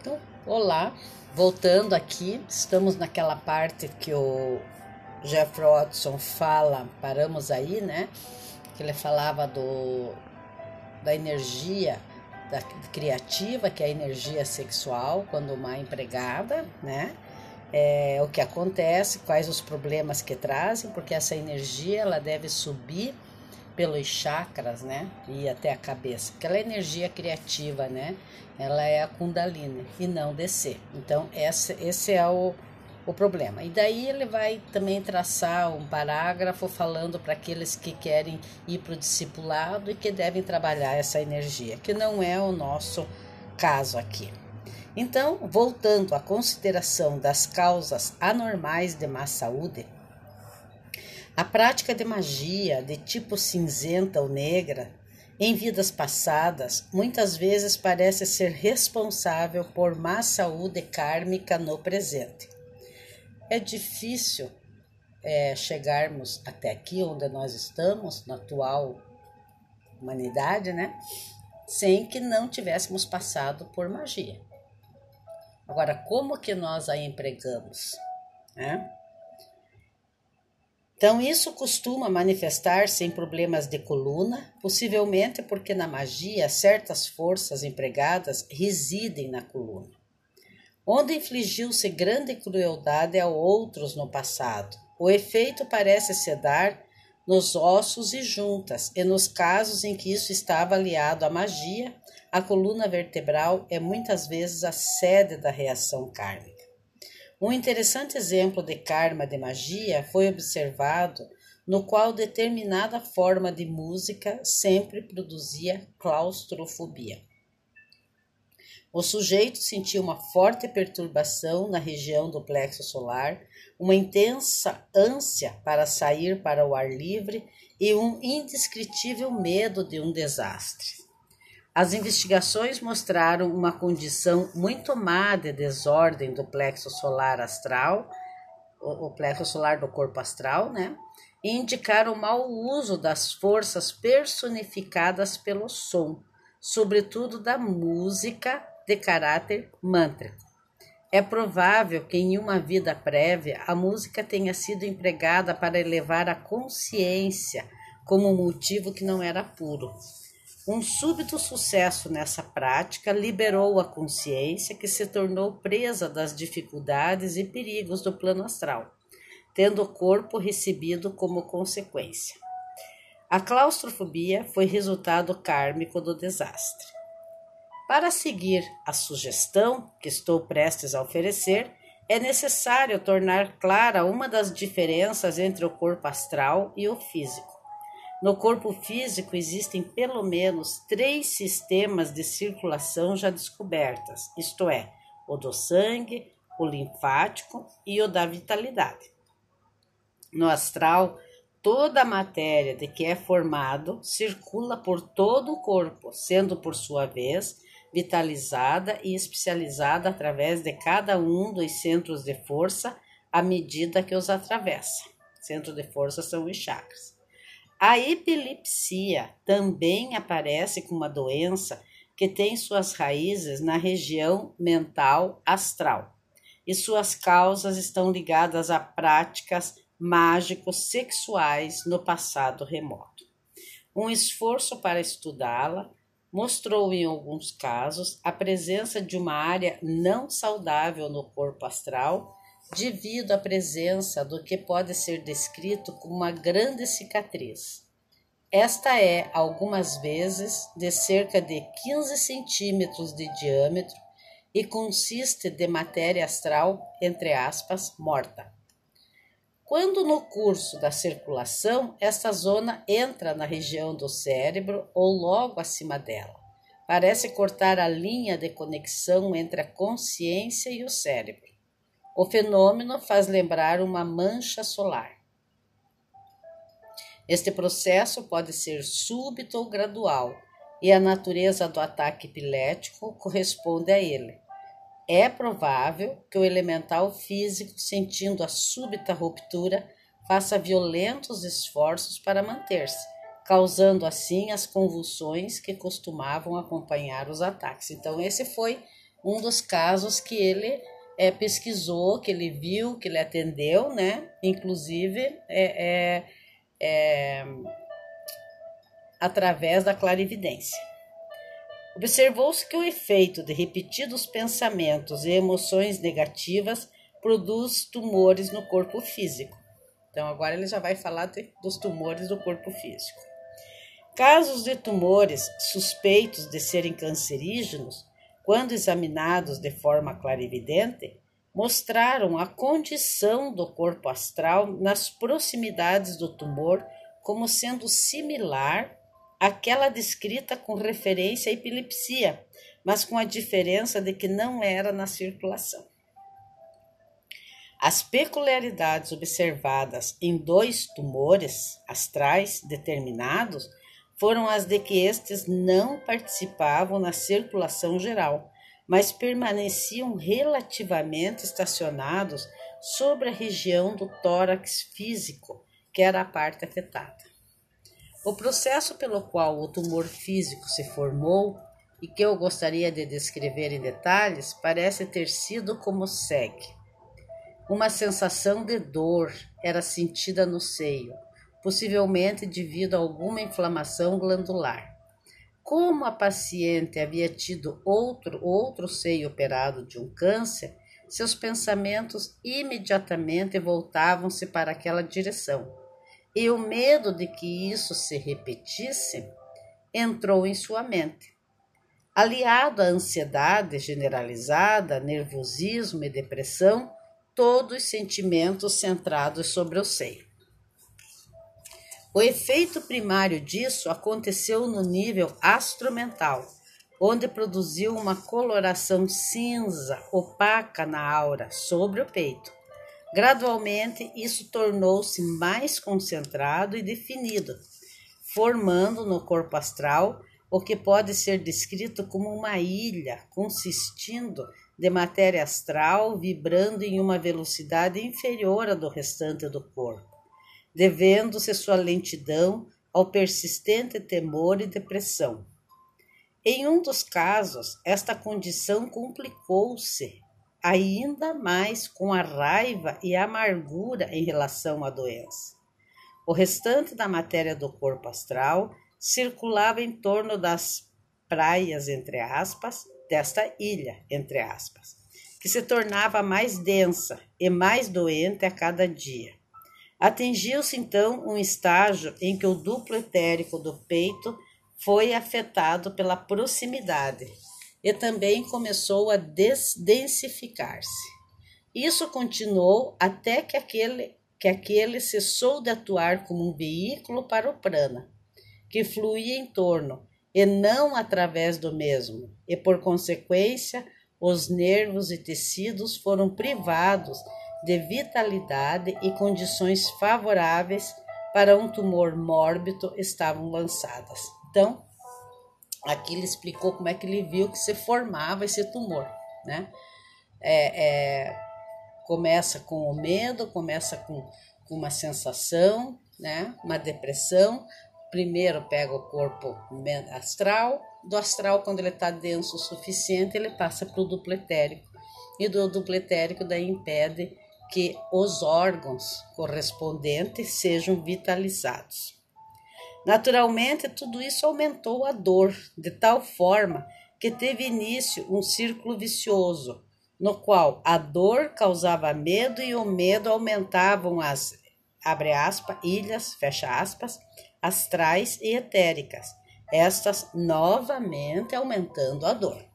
Então, 0.00 0.16
olá, 0.46 0.92
voltando 1.34 1.92
aqui, 1.92 2.40
estamos 2.48 2.96
naquela 2.96 3.34
parte 3.34 3.88
que 3.88 4.14
o 4.14 4.60
Jeff 5.24 5.60
Watson 5.60 6.16
fala, 6.18 6.86
paramos 7.00 7.50
aí, 7.50 7.80
né? 7.80 8.08
Que 8.76 8.84
ele 8.84 8.92
falava 8.92 9.48
do, 9.48 10.12
da 11.02 11.12
energia 11.12 11.98
da, 12.48 12.62
criativa, 12.92 13.68
que 13.70 13.82
é 13.82 13.86
a 13.86 13.88
energia 13.88 14.44
sexual, 14.44 15.26
quando 15.32 15.52
uma 15.52 15.76
empregada, 15.76 16.64
né? 16.80 17.12
É, 17.72 18.20
o 18.22 18.28
que 18.28 18.40
acontece, 18.40 19.18
quais 19.18 19.48
os 19.48 19.60
problemas 19.60 20.22
que 20.22 20.36
trazem, 20.36 20.92
porque 20.92 21.12
essa 21.12 21.34
energia 21.34 22.02
ela 22.02 22.20
deve 22.20 22.48
subir 22.48 23.12
pelos 23.78 24.08
chakras, 24.08 24.82
né? 24.82 25.08
E 25.28 25.48
até 25.48 25.72
a 25.72 25.76
cabeça. 25.76 26.32
Aquela 26.36 26.58
energia 26.58 27.08
criativa, 27.08 27.86
né? 27.86 28.16
Ela 28.58 28.82
é 28.82 29.04
a 29.04 29.06
Kundalini 29.06 29.86
e 30.00 30.08
não 30.08 30.34
descer. 30.34 30.80
Então, 30.92 31.28
esse, 31.32 31.74
esse 31.74 32.12
é 32.12 32.26
o, 32.26 32.52
o 33.06 33.14
problema. 33.14 33.62
E 33.62 33.68
daí 33.68 34.08
ele 34.08 34.26
vai 34.26 34.60
também 34.72 35.00
traçar 35.00 35.72
um 35.72 35.86
parágrafo 35.86 36.66
falando 36.66 37.20
para 37.20 37.34
aqueles 37.34 37.76
que 37.76 37.92
querem 37.92 38.40
ir 38.66 38.78
para 38.78 38.94
o 38.94 38.96
discipulado 38.96 39.92
e 39.92 39.94
que 39.94 40.10
devem 40.10 40.42
trabalhar 40.42 40.94
essa 40.94 41.20
energia, 41.20 41.76
que 41.76 41.94
não 41.94 42.20
é 42.20 42.36
o 42.40 42.50
nosso 42.50 43.06
caso 43.56 43.96
aqui. 43.96 44.28
Então, 44.96 45.38
voltando 45.40 46.16
à 46.16 46.18
consideração 46.18 47.16
das 47.16 47.46
causas 47.46 48.14
anormais 48.20 48.96
de 48.96 49.06
má 49.06 49.24
saúde, 49.24 49.86
a 51.38 51.44
prática 51.44 51.94
de 51.94 52.04
magia 52.04 52.82
de 52.82 52.96
tipo 52.96 53.38
cinzenta 53.38 54.20
ou 54.20 54.28
negra 54.28 54.90
em 55.38 55.54
vidas 55.54 55.88
passadas 55.88 56.88
muitas 56.92 57.36
vezes 57.36 57.76
parece 57.76 58.26
ser 58.26 58.50
responsável 58.50 59.64
por 59.64 59.94
má 59.94 60.20
saúde 60.20 60.82
kármica 60.82 61.56
no 61.56 61.78
presente. 61.78 62.48
É 63.48 63.60
difícil 63.60 64.50
é, 65.22 65.54
chegarmos 65.54 66.42
até 66.44 66.72
aqui 66.72 67.04
onde 67.04 67.28
nós 67.28 67.54
estamos, 67.54 68.26
na 68.26 68.34
atual 68.34 69.00
humanidade, 70.02 70.72
né? 70.72 70.92
Sem 71.68 72.04
que 72.04 72.18
não 72.18 72.48
tivéssemos 72.48 73.04
passado 73.04 73.64
por 73.66 73.88
magia. 73.88 74.40
Agora, 75.68 75.94
como 75.94 76.36
que 76.36 76.56
nós 76.56 76.88
a 76.88 76.96
empregamos? 76.96 77.96
Né? 78.56 78.97
Então, 80.98 81.20
isso 81.20 81.52
costuma 81.52 82.08
manifestar-se 82.08 83.04
em 83.04 83.10
problemas 83.10 83.68
de 83.68 83.78
coluna, 83.78 84.52
possivelmente 84.60 85.40
porque 85.40 85.72
na 85.72 85.86
magia 85.86 86.48
certas 86.48 87.06
forças 87.06 87.62
empregadas 87.62 88.44
residem 88.50 89.30
na 89.30 89.40
coluna, 89.40 89.92
onde 90.84 91.14
infligiu-se 91.14 91.88
grande 91.88 92.34
crueldade 92.34 93.16
a 93.16 93.28
outros 93.28 93.94
no 93.94 94.10
passado. 94.10 94.76
O 94.98 95.08
efeito 95.08 95.64
parece 95.66 96.12
se 96.14 96.34
dar 96.34 96.82
nos 97.28 97.54
ossos 97.54 98.12
e 98.12 98.20
juntas, 98.20 98.90
e 98.96 99.04
nos 99.04 99.28
casos 99.28 99.84
em 99.84 99.94
que 99.94 100.12
isso 100.12 100.32
estava 100.32 100.74
aliado 100.74 101.24
à 101.24 101.30
magia, 101.30 101.94
a 102.32 102.42
coluna 102.42 102.88
vertebral 102.88 103.68
é 103.70 103.78
muitas 103.78 104.26
vezes 104.26 104.64
a 104.64 104.72
sede 104.72 105.36
da 105.36 105.52
reação 105.52 106.10
kármica. 106.10 106.57
Um 107.40 107.52
interessante 107.52 108.18
exemplo 108.18 108.64
de 108.64 108.74
karma 108.74 109.24
de 109.24 109.38
magia 109.38 110.02
foi 110.02 110.26
observado 110.26 111.24
no 111.64 111.84
qual 111.84 112.12
determinada 112.12 112.98
forma 112.98 113.52
de 113.52 113.64
música 113.64 114.40
sempre 114.42 115.02
produzia 115.02 115.86
claustrofobia. 116.00 117.22
O 118.92 119.04
sujeito 119.04 119.58
sentia 119.58 120.00
uma 120.00 120.18
forte 120.32 120.66
perturbação 120.66 121.68
na 121.68 121.78
região 121.78 122.28
do 122.28 122.44
plexo 122.44 122.82
solar, 122.82 123.40
uma 123.78 123.94
intensa 123.94 124.84
ânsia 124.92 125.52
para 125.64 125.86
sair 125.86 126.42
para 126.42 126.66
o 126.66 126.74
ar 126.74 126.90
livre 126.90 127.48
e 127.78 127.94
um 127.94 128.18
indescritível 128.20 129.30
medo 129.30 129.86
de 129.86 130.00
um 130.00 130.10
desastre. 130.10 130.97
As 131.78 131.92
investigações 131.92 132.80
mostraram 132.80 133.54
uma 133.54 133.70
condição 133.70 134.50
muito 134.52 134.96
má 134.96 135.36
de 135.36 135.52
desordem 135.52 136.34
do 136.34 136.42
plexo 136.42 136.90
solar 136.90 137.40
astral, 137.40 138.10
o 138.80 139.12
plexo 139.12 139.44
solar 139.44 139.78
do 139.78 139.86
corpo 139.86 140.18
astral, 140.18 140.72
né? 140.72 140.96
E 141.40 141.52
indicaram 141.52 142.14
o 142.14 142.18
mau 142.18 142.50
uso 142.50 142.98
das 142.98 143.32
forças 143.32 143.92
personificadas 143.92 145.36
pelo 145.36 145.68
som, 145.68 146.20
sobretudo 146.60 147.38
da 147.38 147.56
música 147.56 148.60
de 148.84 148.96
caráter 148.96 149.70
mântrico. 149.80 150.44
É 151.12 151.22
provável 151.22 152.04
que 152.06 152.18
em 152.18 152.38
uma 152.38 152.58
vida 152.58 152.92
prévia 152.92 153.62
a 153.68 153.76
música 153.76 154.24
tenha 154.24 154.52
sido 154.52 154.82
empregada 154.82 155.54
para 155.54 155.78
elevar 155.78 156.28
a 156.28 156.34
consciência 156.34 157.64
como 158.04 158.28
um 158.28 158.34
motivo 158.34 158.92
que 158.92 159.04
não 159.04 159.22
era 159.22 159.44
puro. 159.44 159.94
Um 160.70 160.82
súbito 160.82 161.38
sucesso 161.38 162.12
nessa 162.12 162.42
prática 162.42 163.10
liberou 163.10 163.80
a 163.80 163.86
consciência 163.86 164.76
que 164.76 164.86
se 164.86 165.06
tornou 165.06 165.54
presa 165.54 166.10
das 166.10 166.36
dificuldades 166.36 167.38
e 167.38 167.44
perigos 167.44 168.02
do 168.02 168.12
plano 168.12 168.44
astral, 168.44 168.94
tendo 169.54 169.80
o 169.80 169.88
corpo 169.88 170.36
recebido 170.36 171.10
como 171.10 171.44
consequência. 171.44 172.36
A 173.30 173.40
claustrofobia 173.40 174.44
foi 174.44 174.66
resultado 174.66 175.34
kármico 175.38 176.02
do 176.02 176.14
desastre. 176.14 176.86
Para 177.88 178.10
seguir 178.10 178.62
a 178.86 178.92
sugestão 178.92 179.90
que 179.98 180.10
estou 180.10 180.46
prestes 180.46 180.94
a 180.94 181.00
oferecer, 181.00 181.72
é 182.06 182.20
necessário 182.20 183.00
tornar 183.00 183.58
clara 183.58 184.04
uma 184.04 184.28
das 184.28 184.52
diferenças 184.52 185.38
entre 185.38 185.64
o 185.64 185.70
corpo 185.70 186.06
astral 186.06 186.74
e 186.76 186.86
o 186.86 186.96
físico. 186.96 187.57
No 188.20 188.36
corpo 188.36 188.72
físico 188.72 189.36
existem 189.36 189.80
pelo 189.82 190.24
menos 190.24 190.80
três 190.88 191.28
sistemas 191.28 192.12
de 192.12 192.24
circulação 192.24 193.16
já 193.16 193.30
descobertas, 193.30 194.22
isto 194.36 194.68
é, 194.68 194.92
o 195.28 195.36
do 195.36 195.52
sangue, 195.52 196.32
o 196.58 196.66
linfático 196.66 197.64
e 197.86 198.02
o 198.02 198.08
da 198.08 198.26
vitalidade. 198.26 199.08
No 200.32 200.48
astral, 200.48 201.16
toda 201.62 202.02
a 202.02 202.04
matéria 202.04 202.74
de 202.74 202.88
que 202.88 203.04
é 203.04 203.14
formado 203.14 204.00
circula 204.02 204.76
por 204.76 205.00
todo 205.00 205.52
o 205.52 205.62
corpo, 205.62 206.12
sendo 206.12 206.56
por 206.56 206.74
sua 206.74 207.06
vez 207.06 207.60
vitalizada 207.92 208.98
e 209.02 209.14
especializada 209.14 210.08
através 210.08 210.62
de 210.62 210.72
cada 210.72 211.18
um 211.18 211.52
dos 211.52 211.70
centros 211.80 212.24
de 212.24 212.34
força 212.46 212.98
à 213.30 213.42
medida 213.42 214.02
que 214.02 214.14
os 214.14 214.28
atravessa. 214.28 215.08
Centro 215.40 215.72
de 215.72 215.84
força 215.84 216.20
são 216.20 216.44
os 216.44 216.56
chakras. 216.56 217.17
A 217.80 217.96
epilepsia 217.96 219.34
também 219.44 220.16
aparece 220.16 220.82
como 220.82 220.96
uma 220.96 221.08
doença 221.08 221.80
que 222.16 222.28
tem 222.28 222.56
suas 222.56 222.92
raízes 222.92 223.60
na 223.60 223.76
região 223.76 224.52
mental 224.58 225.40
astral 225.46 226.18
e 226.66 226.74
suas 226.74 227.14
causas 227.14 227.76
estão 227.76 228.10
ligadas 228.10 228.68
a 228.68 228.80
práticas 228.80 229.76
mágicos 229.98 230.90
sexuais 230.90 231.86
no 231.86 232.00
passado 232.00 232.64
remoto. 232.64 233.24
Um 233.94 234.10
esforço 234.10 234.80
para 234.80 235.00
estudá-la 235.00 235.88
mostrou 236.32 236.92
em 236.92 237.04
alguns 237.04 237.52
casos 237.52 238.18
a 238.24 238.32
presença 238.32 239.00
de 239.00 239.16
uma 239.16 239.34
área 239.34 239.78
não 239.82 240.28
saudável 240.28 241.08
no 241.08 241.24
corpo 241.30 241.64
astral 241.64 242.37
devido 242.76 243.32
à 243.32 243.38
presença 243.38 244.24
do 244.24 244.42
que 244.42 244.56
pode 244.56 244.94
ser 244.94 245.22
descrito 245.22 245.92
como 245.92 246.16
uma 246.16 246.30
grande 246.30 246.86
cicatriz. 246.86 247.86
Esta 248.50 249.00
é, 249.00 249.30
algumas 249.34 249.98
vezes, 249.98 250.68
de 250.76 250.90
cerca 250.90 251.40
de 251.40 251.60
15 251.82 252.16
centímetros 252.16 253.14
de 253.14 253.28
diâmetro 253.38 253.96
e 254.54 254.64
consiste 254.64 255.50
de 255.50 255.66
matéria 255.66 256.24
astral, 256.24 256.82
entre 257.00 257.32
aspas, 257.32 257.94
morta. 257.98 258.50
Quando 259.64 260.02
no 260.02 260.22
curso 260.22 260.80
da 260.80 260.90
circulação, 260.90 261.94
esta 262.00 262.32
zona 262.32 262.82
entra 262.88 263.34
na 263.34 263.44
região 263.44 263.94
do 263.94 264.08
cérebro 264.08 264.88
ou 264.94 265.12
logo 265.12 265.60
acima 265.60 265.98
dela. 265.98 266.34
Parece 266.86 267.28
cortar 267.32 267.78
a 267.78 267.86
linha 267.86 268.38
de 268.38 268.48
conexão 268.48 269.36
entre 269.36 269.60
a 269.60 269.66
consciência 269.66 270.70
e 270.70 270.82
o 270.84 270.88
cérebro. 270.88 271.57
O 272.18 272.24
fenômeno 272.24 272.98
faz 272.98 273.28
lembrar 273.28 273.80
uma 273.80 274.04
mancha 274.04 274.64
solar. 274.64 275.08
Este 277.28 277.52
processo 277.52 278.24
pode 278.24 278.52
ser 278.52 278.82
súbito 278.82 279.56
ou 279.56 279.70
gradual, 279.70 280.34
e 280.82 280.90
a 280.90 280.98
natureza 280.98 281.68
do 281.68 281.78
ataque 281.78 282.26
epilético 282.26 283.12
corresponde 283.12 283.92
a 283.92 284.00
ele. 284.00 284.36
É 285.08 285.28
provável 285.28 286.20
que 286.28 286.36
o 286.36 286.44
elemental 286.44 287.12
físico, 287.12 287.78
sentindo 287.78 288.42
a 288.42 288.48
súbita 288.48 289.12
ruptura, 289.12 289.88
faça 290.26 290.58
violentos 290.58 291.44
esforços 291.44 292.18
para 292.18 292.42
manter-se, 292.42 293.06
causando 293.44 294.04
assim 294.04 294.50
as 294.50 294.66
convulsões 294.66 295.60
que 295.60 295.72
costumavam 295.72 296.56
acompanhar 296.56 297.30
os 297.30 297.40
ataques. 297.40 297.92
Então, 297.92 298.20
esse 298.20 298.44
foi 298.44 298.84
um 299.24 299.40
dos 299.40 299.60
casos 299.60 300.18
que 300.18 300.34
ele 300.34 300.82
é, 301.18 301.32
pesquisou, 301.32 302.20
que 302.20 302.30
ele 302.30 302.48
viu, 302.48 302.96
que 302.96 303.08
ele 303.08 303.18
atendeu, 303.18 303.92
né? 303.92 304.30
Inclusive, 304.42 305.20
é, 305.48 306.22
é, 306.22 306.24
é 306.80 307.44
através 309.20 309.82
da 309.82 309.94
clarividência. 309.94 310.78
Observou-se 311.96 312.64
que 312.68 312.76
o 312.76 312.84
efeito 312.84 313.42
de 313.42 313.52
repetidos 313.52 314.24
pensamentos 314.24 315.24
e 315.24 315.32
emoções 315.32 315.98
negativas 315.98 316.88
produz 317.20 317.84
tumores 317.84 318.52
no 318.52 318.64
corpo 318.66 319.00
físico. 319.00 319.58
Então, 320.12 320.28
agora 320.28 320.54
ele 320.54 320.68
já 320.68 320.78
vai 320.78 320.94
falar 320.94 321.26
de, 321.26 321.52
dos 321.60 321.76
tumores 321.76 322.28
do 322.28 322.38
corpo 322.38 322.70
físico. 322.70 323.20
Casos 324.14 324.62
de 324.62 324.76
tumores 324.76 325.48
suspeitos 325.72 326.48
de 326.48 326.60
serem 326.60 326.92
cancerígenos, 326.92 328.07
quando 328.48 328.72
examinados 328.72 329.58
de 329.58 329.70
forma 329.70 330.14
clarividente, 330.14 331.20
mostraram 331.54 332.38
a 332.38 332.46
condição 332.46 333.54
do 333.54 333.70
corpo 333.74 334.08
astral 334.08 334.66
nas 334.66 335.10
proximidades 335.10 336.16
do 336.16 336.34
tumor 336.34 336.82
como 337.22 337.46
sendo 337.46 337.86
similar 337.86 338.98
àquela 339.38 339.90
descrita 339.90 340.56
com 340.56 340.76
referência 340.76 341.50
à 341.50 341.52
epilepsia, 341.52 342.42
mas 342.82 343.04
com 343.04 343.18
a 343.18 343.24
diferença 343.24 344.00
de 344.00 344.14
que 344.14 344.26
não 344.26 344.62
era 344.62 344.92
na 344.92 345.06
circulação. 345.06 345.86
As 347.78 348.02
peculiaridades 348.02 349.12
observadas 349.12 350.16
em 350.22 350.38
dois 350.38 350.86
tumores 350.86 351.78
astrais 351.86 352.62
determinados 352.62 353.68
foram 354.18 354.48
as 354.48 354.64
de 354.64 354.78
que 354.78 355.06
estes 355.06 355.46
não 355.46 356.00
participavam 356.00 356.98
na 356.98 357.12
circulação 357.12 357.98
geral, 357.98 358.50
mas 358.86 359.12
permaneciam 359.12 360.16
relativamente 360.16 361.44
estacionados 361.44 362.48
sobre 362.80 363.28
a 363.28 363.32
região 363.32 363.94
do 363.94 364.08
tórax 364.22 364.82
físico, 364.94 365.64
que 365.92 366.02
era 366.02 366.20
a 366.20 366.24
parte 366.24 366.64
afetada. 366.64 367.16
O 368.24 368.34
processo 368.34 368.96
pelo 368.96 369.22
qual 369.22 369.60
o 369.60 369.68
tumor 369.68 370.04
físico 370.04 370.68
se 370.68 370.84
formou 370.90 371.58
e 372.02 372.08
que 372.08 372.22
eu 372.22 372.36
gostaria 372.36 372.90
de 372.90 373.06
descrever 373.06 373.72
em 373.72 373.80
detalhes 373.80 374.54
parece 374.54 375.06
ter 375.06 375.28
sido 375.28 375.78
como 375.78 376.06
segue. 376.06 376.66
Uma 377.68 377.90
sensação 377.90 378.64
de 378.64 378.78
dor 378.78 379.32
era 379.62 379.82
sentida 379.82 380.46
no 380.46 380.58
seio, 380.60 381.12
possivelmente 381.62 382.46
devido 382.46 382.94
a 382.94 382.98
alguma 382.98 383.40
inflamação 383.40 384.18
glandular. 384.18 384.96
Como 385.62 386.04
a 386.04 386.10
paciente 386.10 386.98
havia 386.98 387.28
tido 387.28 387.80
outro, 387.84 388.42
outro 388.42 388.88
seio 388.88 389.28
operado 389.28 389.84
de 389.84 389.98
um 389.98 390.08
câncer, 390.08 390.74
seus 391.08 391.34
pensamentos 391.34 392.38
imediatamente 392.44 393.58
voltavam-se 393.58 394.46
para 394.46 394.72
aquela 394.72 395.02
direção. 395.02 395.70
E 396.34 396.50
o 396.50 396.58
medo 396.58 397.12
de 397.12 397.26
que 397.26 397.70
isso 397.70 397.94
se 397.94 398.16
repetisse 398.16 399.26
entrou 399.92 400.46
em 400.46 400.54
sua 400.54 400.82
mente. 400.82 401.34
Aliado 402.14 402.82
à 402.82 402.86
ansiedade 402.86 403.78
generalizada, 403.78 405.00
nervosismo 405.00 406.04
e 406.04 406.10
depressão, 406.10 406.92
todos 407.34 407.84
sentimentos 407.84 408.74
centrados 408.74 409.48
sobre 409.48 409.78
o 409.78 409.84
seio. 409.84 410.27
O 412.14 412.22
efeito 412.22 412.80
primário 412.80 413.40
disso 413.40 413.90
aconteceu 413.90 414.66
no 414.66 414.82
nível 414.82 415.30
astromental, 415.40 416.46
onde 417.00 417.28
produziu 417.28 417.94
uma 417.96 418.16
coloração 418.16 419.06
cinza 419.06 420.02
opaca 420.10 420.86
na 420.86 421.00
aura 421.00 421.50
sobre 421.50 422.00
o 422.00 422.06
peito. 422.06 422.50
Gradualmente, 423.14 424.10
isso 424.16 424.50
tornou-se 424.50 425.22
mais 425.22 425.78
concentrado 425.78 426.76
e 426.76 426.82
definido, 426.82 427.54
formando 428.34 429.06
no 429.06 429.20
corpo 429.20 429.56
astral 429.56 430.20
o 430.50 430.60
que 430.60 430.74
pode 430.74 431.14
ser 431.14 431.38
descrito 431.38 432.06
como 432.06 432.34
uma 432.34 432.58
ilha 432.58 433.22
consistindo 433.30 434.46
de 434.78 434.88
matéria 434.88 435.42
astral 435.42 436.18
vibrando 436.18 436.82
em 436.82 437.00
uma 437.00 437.18
velocidade 437.18 438.00
inferior 438.00 438.68
à 438.68 438.74
do 438.74 438.88
restante 438.88 439.48
do 439.48 439.62
corpo, 439.72 440.08
devendo-se 440.74 441.52
sua 441.54 441.76
lentidão 441.76 442.68
ao 442.92 443.10
persistente 443.10 444.00
temor 444.00 444.60
e 444.60 444.66
depressão. 444.66 445.46
Em 446.44 446.66
um 446.66 446.80
dos 446.80 447.02
casos, 447.02 447.78
esta 447.84 448.14
condição 448.14 448.88
complicou-se 448.88 450.20
ainda 450.62 451.34
mais 451.34 451.86
com 451.86 452.12
a 452.12 452.22
raiva 452.22 452.98
e 453.02 453.14
a 453.14 453.24
amargura 453.24 454.08
em 454.12 454.24
relação 454.24 454.84
à 454.84 454.90
doença. 454.90 455.56
O 456.26 456.32
restante 456.32 456.94
da 456.94 457.08
matéria 457.08 457.54
do 457.54 457.72
corpo 457.72 458.08
astral 458.08 458.74
circulava 458.98 459.80
em 459.80 459.92
torno 459.92 460.36
das 460.36 460.90
praias, 461.28 461.88
entre 461.88 462.20
aspas, 462.20 462.84
desta 463.08 463.54
ilha, 463.58 464.04
entre 464.10 464.38
aspas, 464.38 464.96
que 465.40 465.48
se 465.48 465.62
tornava 465.62 466.22
mais 466.22 466.58
densa 466.58 467.20
e 467.38 467.48
mais 467.48 467.88
doente 467.88 468.44
a 468.44 468.50
cada 468.50 468.86
dia. 468.86 469.37
Atingiu-se 469.98 470.76
então 470.76 471.26
um 471.26 471.36
estágio 471.36 472.14
em 472.22 472.38
que 472.38 472.46
o 472.46 472.54
duplo 472.54 472.96
etérico 472.96 473.58
do 473.58 473.74
peito 473.88 474.38
foi 474.76 475.12
afetado 475.12 475.90
pela 475.90 476.16
proximidade 476.16 477.26
e 477.82 477.92
também 477.92 478.44
começou 478.44 479.10
a 479.10 479.16
densificar-se. 479.16 481.18
Isso 481.74 482.08
continuou 482.08 482.96
até 483.00 483.42
que 483.42 483.56
aquele, 483.56 484.14
que 484.38 484.46
aquele 484.46 485.00
cessou 485.00 485.60
de 485.60 485.70
atuar 485.70 486.24
como 486.24 486.48
um 486.48 486.54
veículo 486.54 487.24
para 487.24 487.50
o 487.50 487.58
prana, 487.58 488.08
que 488.70 488.84
fluía 488.84 489.36
em 489.36 489.46
torno 489.46 490.06
e 490.32 490.46
não 490.46 490.94
através 490.94 491.58
do 491.58 491.74
mesmo, 491.74 492.30
e 492.46 492.56
por 492.56 492.80
consequência, 492.80 493.84
os 494.20 494.48
nervos 494.48 495.10
e 495.10 495.18
tecidos 495.18 495.96
foram 495.96 496.30
privados 496.30 497.18
de 497.64 497.78
vitalidade 497.78 498.96
e 499.02 499.10
condições 499.12 499.90
favoráveis 499.90 500.94
para 501.32 501.56
um 501.56 501.68
tumor 501.68 502.16
mórbido 502.16 502.94
estavam 502.96 503.50
lançadas. 503.50 504.20
Então, 504.50 504.84
aqui 505.84 506.14
ele 506.14 506.24
explicou 506.24 506.72
como 506.72 506.88
é 506.88 506.94
que 506.94 507.06
ele 507.06 507.22
viu 507.22 507.50
que 507.50 507.58
se 507.58 507.74
formava 507.74 508.44
esse 508.44 508.64
tumor, 508.72 509.06
né? 509.44 509.70
É, 510.40 511.26
é, 511.26 511.40
começa 512.06 512.60
com 512.60 512.90
o 512.90 512.94
medo, 512.94 513.48
começa 513.48 513.96
com, 513.96 514.28
com 514.66 514.74
uma 514.76 514.90
sensação, 514.90 515.98
né? 516.18 516.54
Uma 516.64 516.78
depressão, 516.78 517.66
primeiro 518.10 518.66
pega 518.68 518.94
o 518.94 519.08
corpo 519.10 519.56
astral, 520.12 520.80
do 521.04 521.16
astral, 521.16 521.62
quando 521.62 521.78
ele 521.78 521.88
está 521.88 522.10
denso 522.10 522.56
o 522.56 522.58
suficiente, 522.58 523.36
ele 523.36 523.50
passa 523.50 523.86
para 523.86 524.00
o 524.00 524.04
duplo 524.04 524.32
etérico. 524.32 524.86
E 525.38 525.48
do 525.48 525.70
duplo 525.70 525.94
etérico 525.94 526.44
daí 526.44 526.68
impede 526.68 527.36
que 527.70 527.96
os 528.12 528.42
órgãos 528.42 529.22
correspondentes 529.36 530.54
sejam 530.54 531.02
vitalizados. 531.02 532.14
Naturalmente, 533.06 533.88
tudo 533.88 534.20
isso 534.20 534.44
aumentou 534.44 535.04
a 535.04 535.12
dor, 535.12 535.54
de 535.76 535.90
tal 535.90 536.20
forma 536.20 536.86
que 537.18 537.30
teve 537.30 537.64
início 537.64 538.26
um 538.28 538.42
círculo 538.42 538.98
vicioso, 538.98 539.82
no 540.20 540.34
qual 540.34 540.82
a 540.84 540.98
dor 540.98 541.50
causava 541.50 542.12
medo 542.12 542.60
e 542.60 542.74
o 542.74 542.84
medo 542.84 543.30
aumentavam 543.30 544.20
as, 544.20 544.52
abre 545.04 545.32
aspas, 545.32 545.76
ilhas, 545.82 546.34
fecha 546.34 546.68
aspas, 546.80 547.18
astrais 547.62 548.38
e 548.40 548.54
etéricas, 548.54 549.28
estas 549.72 550.28
novamente 550.34 551.54
aumentando 551.54 552.26
a 552.26 552.32
dor. 552.32 552.67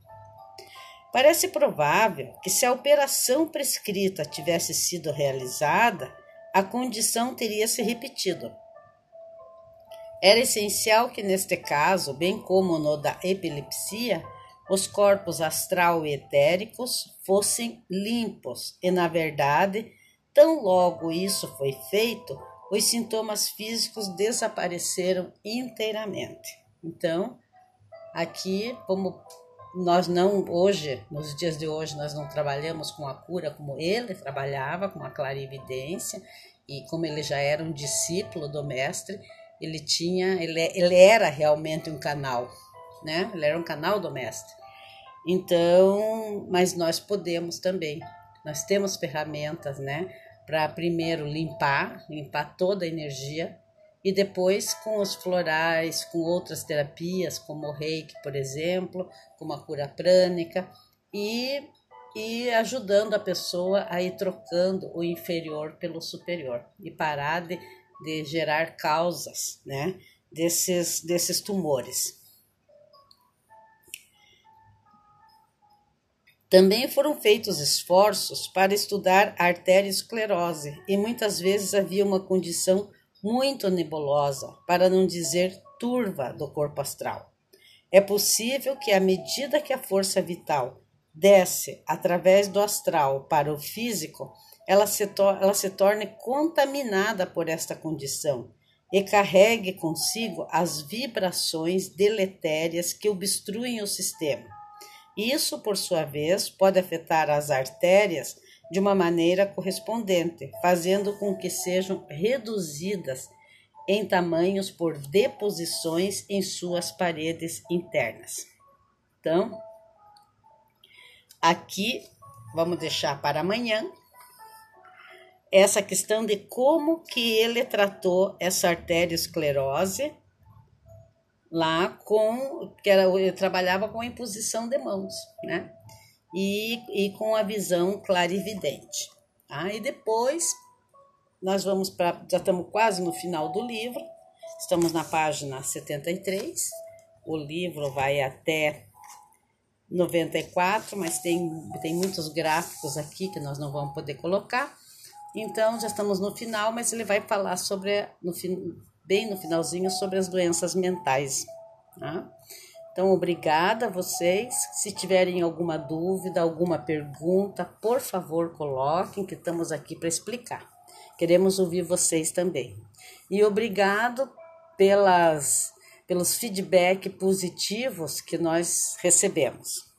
Parece 1.14 1.50
provável 1.50 2.34
que, 2.42 2.50
se 2.50 2.66
a 2.66 2.72
operação 2.74 3.48
prescrita 3.48 4.26
tivesse 4.26 4.74
sido 4.74 5.12
realizada, 5.12 6.12
a 6.52 6.64
condição 6.64 7.36
teria 7.36 7.68
se 7.68 7.84
repetido. 7.84 8.52
Era 10.24 10.40
essencial 10.40 11.10
que, 11.10 11.22
neste 11.22 11.56
caso, 11.56 12.16
bem 12.16 12.42
como 12.42 12.80
no 12.80 12.98
da 12.98 13.20
epilepsia, 13.24 14.24
os 14.72 14.88
corpos 14.88 15.40
astral 15.40 16.04
e 16.04 16.14
etéricos 16.14 17.16
fossem 17.24 17.86
limpos, 17.88 18.76
e, 18.82 18.90
na 18.90 19.08
verdade, 19.08 19.92
tão 20.34 20.64
logo 20.64 21.12
isso 21.12 21.48
foi 21.58 21.74
feito, 21.92 22.42
os 22.72 22.86
sintomas 22.86 23.50
físicos 23.50 24.08
desapareceram 24.16 25.32
inteiramente. 25.46 26.50
Então, 26.84 27.38
aqui, 28.16 28.76
como 28.88 29.22
nós 29.74 30.08
não 30.08 30.46
hoje, 30.50 31.04
nos 31.10 31.36
dias 31.36 31.58
de 31.58 31.68
hoje, 31.68 31.96
nós 31.96 32.14
não 32.14 32.28
trabalhamos 32.28 32.92
com 32.92 33.08
a 33.08 33.14
cura 33.14 33.52
como 33.52 33.80
ele 33.80 34.14
trabalhava, 34.14 34.90
com 34.90 35.04
a 35.04 35.10
clarividência, 35.10 36.22
e 36.68 36.82
como 36.90 37.06
ele 37.06 37.24
já 37.24 37.38
era 37.38 37.64
um 37.64 37.72
discípulo 37.72 38.48
do 38.48 38.64
mestre, 38.64 39.20
ele 39.60 39.80
tinha, 39.80 40.42
ele, 40.42 40.60
ele 40.76 40.96
era 40.96 41.30
realmente 41.30 41.90
um 41.90 42.00
canal, 42.00 42.50
né? 43.04 43.32
Ele 43.34 43.46
era 43.46 43.58
um 43.58 43.64
canal 43.64 44.00
do 44.00 44.12
mestre. 44.12 44.54
Então, 45.28 46.48
mas 46.50 46.76
nós 46.76 47.00
podemos 47.00 47.60
também. 47.60 48.00
Nós 48.46 48.64
temos 48.64 48.98
ferramentas, 48.98 49.80
né, 49.80 50.14
para 50.46 50.68
primeiro 50.68 51.26
limpar, 51.26 52.06
limpar 52.10 52.56
toda 52.58 52.84
a 52.84 52.88
energia 52.88 53.58
e 54.04 54.12
depois 54.12 54.74
com 54.74 55.00
os 55.00 55.16
florais, 55.16 56.04
com 56.06 56.20
outras 56.20 56.64
terapias, 56.64 57.40
como 57.40 57.68
o 57.68 57.72
reiki, 57.72 58.14
por 58.22 58.36
exemplo, 58.36 59.10
como 59.40 59.54
a 59.54 59.64
cura 59.64 59.88
prânica, 59.88 60.70
e, 61.14 61.64
e 62.16 62.50
ajudando 62.50 63.14
a 63.14 63.20
pessoa 63.20 63.88
a 63.90 64.02
ir 64.02 64.18
trocando 64.18 64.92
o 64.94 65.04
inferior 65.04 65.78
pelo 65.78 66.02
superior 66.02 66.66
e 66.80 66.92
parar 66.92 67.48
de, 67.48 67.58
de 68.04 68.26
gerar 68.26 68.76
causas 68.76 69.62
né, 69.66 69.98
desses, 70.32 71.02
desses 71.02 71.40
tumores. 71.40 72.22
Também 76.50 76.88
foram 76.88 77.20
feitos 77.20 77.60
esforços 77.60 78.48
para 78.48 78.76
estudar 78.76 79.34
a 79.40 79.46
arteriosclerose 79.46 80.78
e 80.88 80.96
muitas 80.96 81.40
vezes 81.40 81.74
havia 81.74 82.06
uma 82.06 82.20
condição 82.20 82.92
muito 83.24 83.70
nebulosa, 83.70 84.54
para 84.68 84.90
não 84.90 85.08
dizer 85.08 85.62
turva, 85.80 86.34
do 86.34 86.52
corpo 86.52 86.82
astral. 86.82 87.32
É 87.92 88.02
possível 88.02 88.76
que, 88.76 88.92
à 88.92 89.00
medida 89.00 89.62
que 89.62 89.72
a 89.72 89.78
força 89.78 90.22
vital 90.22 90.82
desce 91.14 91.82
através 91.88 92.48
do 92.48 92.60
astral 92.60 93.26
para 93.26 93.54
o 93.54 93.60
físico, 93.60 94.34
ela 94.68 94.88
se, 94.88 95.04
ela 95.18 95.54
se 95.54 95.70
torne 95.70 96.08
contaminada 96.20 97.26
por 97.26 97.48
esta 97.48 97.76
condição 97.76 98.52
e 98.92 99.04
carregue 99.04 99.74
consigo 99.74 100.48
as 100.52 100.82
vibrações 100.82 101.90
deletérias 101.90 102.94
que 102.94 103.10
obstruem 103.10 103.82
o 103.82 103.88
sistema. 103.88 104.48
Isso, 105.18 105.60
por 105.60 105.78
sua 105.78 106.04
vez, 106.04 106.50
pode 106.50 106.80
afetar 106.80 107.30
as 107.30 107.52
artérias 107.52 108.36
de 108.74 108.80
uma 108.80 108.96
maneira 108.96 109.46
correspondente, 109.46 110.52
fazendo 110.60 111.16
com 111.20 111.38
que 111.38 111.48
sejam 111.48 112.04
reduzidas 112.10 113.30
em 113.88 114.04
tamanhos 114.04 114.72
por 114.72 114.98
deposições 114.98 116.26
em 116.28 116.42
suas 116.42 116.92
paredes 116.92 117.62
internas. 117.70 118.48
Então, 119.20 119.62
aqui 121.40 122.04
vamos 122.56 122.80
deixar 122.80 123.22
para 123.22 123.42
amanhã 123.42 123.88
essa 125.52 125.84
questão 125.84 126.26
de 126.26 126.38
como 126.38 127.02
que 127.02 127.38
ele 127.38 127.64
tratou 127.64 128.36
essa 128.40 128.70
arteriosclerose 128.70 130.12
lá 131.52 131.90
com 131.90 132.74
que 132.82 132.90
era 132.90 133.04
ele 133.04 133.32
trabalhava 133.32 133.88
com 133.88 134.02
a 134.02 134.06
imposição 134.08 134.68
de 134.68 134.80
mãos, 134.80 135.14
né? 135.44 135.72
E, 136.34 137.06
e 137.06 137.12
com 137.12 137.36
a 137.36 137.44
visão 137.44 138.02
clarividente. 138.02 139.10
Tá? 139.48 139.72
E 139.74 139.80
depois 139.80 140.54
nós 141.42 141.64
vamos 141.64 141.90
para. 141.90 142.26
Já 142.30 142.38
estamos 142.38 142.68
quase 142.72 143.02
no 143.02 143.12
final 143.12 143.52
do 143.52 143.62
livro, 143.62 144.02
estamos 144.60 144.92
na 144.92 145.04
página 145.04 145.62
73. 145.62 146.70
O 147.26 147.38
livro 147.38 147.92
vai 147.92 148.22
até 148.22 148.86
94, 149.90 150.98
mas 150.98 151.20
tem, 151.20 151.70
tem 151.82 151.94
muitos 151.94 152.28
gráficos 152.30 152.98
aqui 152.98 153.30
que 153.30 153.40
nós 153.40 153.60
não 153.60 153.72
vamos 153.72 153.94
poder 153.94 154.16
colocar. 154.16 154.76
Então, 155.36 155.80
já 155.80 155.88
estamos 155.88 156.20
no 156.20 156.36
final, 156.36 156.72
mas 156.72 156.94
ele 156.94 157.04
vai 157.04 157.22
falar 157.22 157.58
sobre, 157.58 158.08
no, 158.22 158.34
bem 159.06 159.30
no 159.30 159.38
finalzinho, 159.38 159.90
sobre 159.90 160.20
as 160.20 160.28
doenças 160.28 160.76
mentais. 160.76 161.46
Tá? 162.00 162.30
Então, 162.94 163.12
obrigada 163.12 163.88
a 163.88 163.90
vocês. 163.90 164.54
Se 164.74 164.92
tiverem 164.92 165.42
alguma 165.42 165.78
dúvida, 165.78 166.42
alguma 166.42 166.78
pergunta, 166.78 167.66
por 167.66 168.00
favor, 168.00 168.54
coloquem 168.56 169.26
que 169.26 169.34
estamos 169.34 169.72
aqui 169.72 169.96
para 169.96 170.08
explicar. 170.08 170.66
Queremos 171.18 171.60
ouvir 171.60 171.82
vocês 171.82 172.32
também. 172.32 172.78
E 173.30 173.44
obrigado 173.44 174.32
pelas 174.78 175.74
pelos 176.06 176.36
feedback 176.36 177.10
positivos 177.10 178.22
que 178.22 178.38
nós 178.38 178.96
recebemos. 179.02 179.93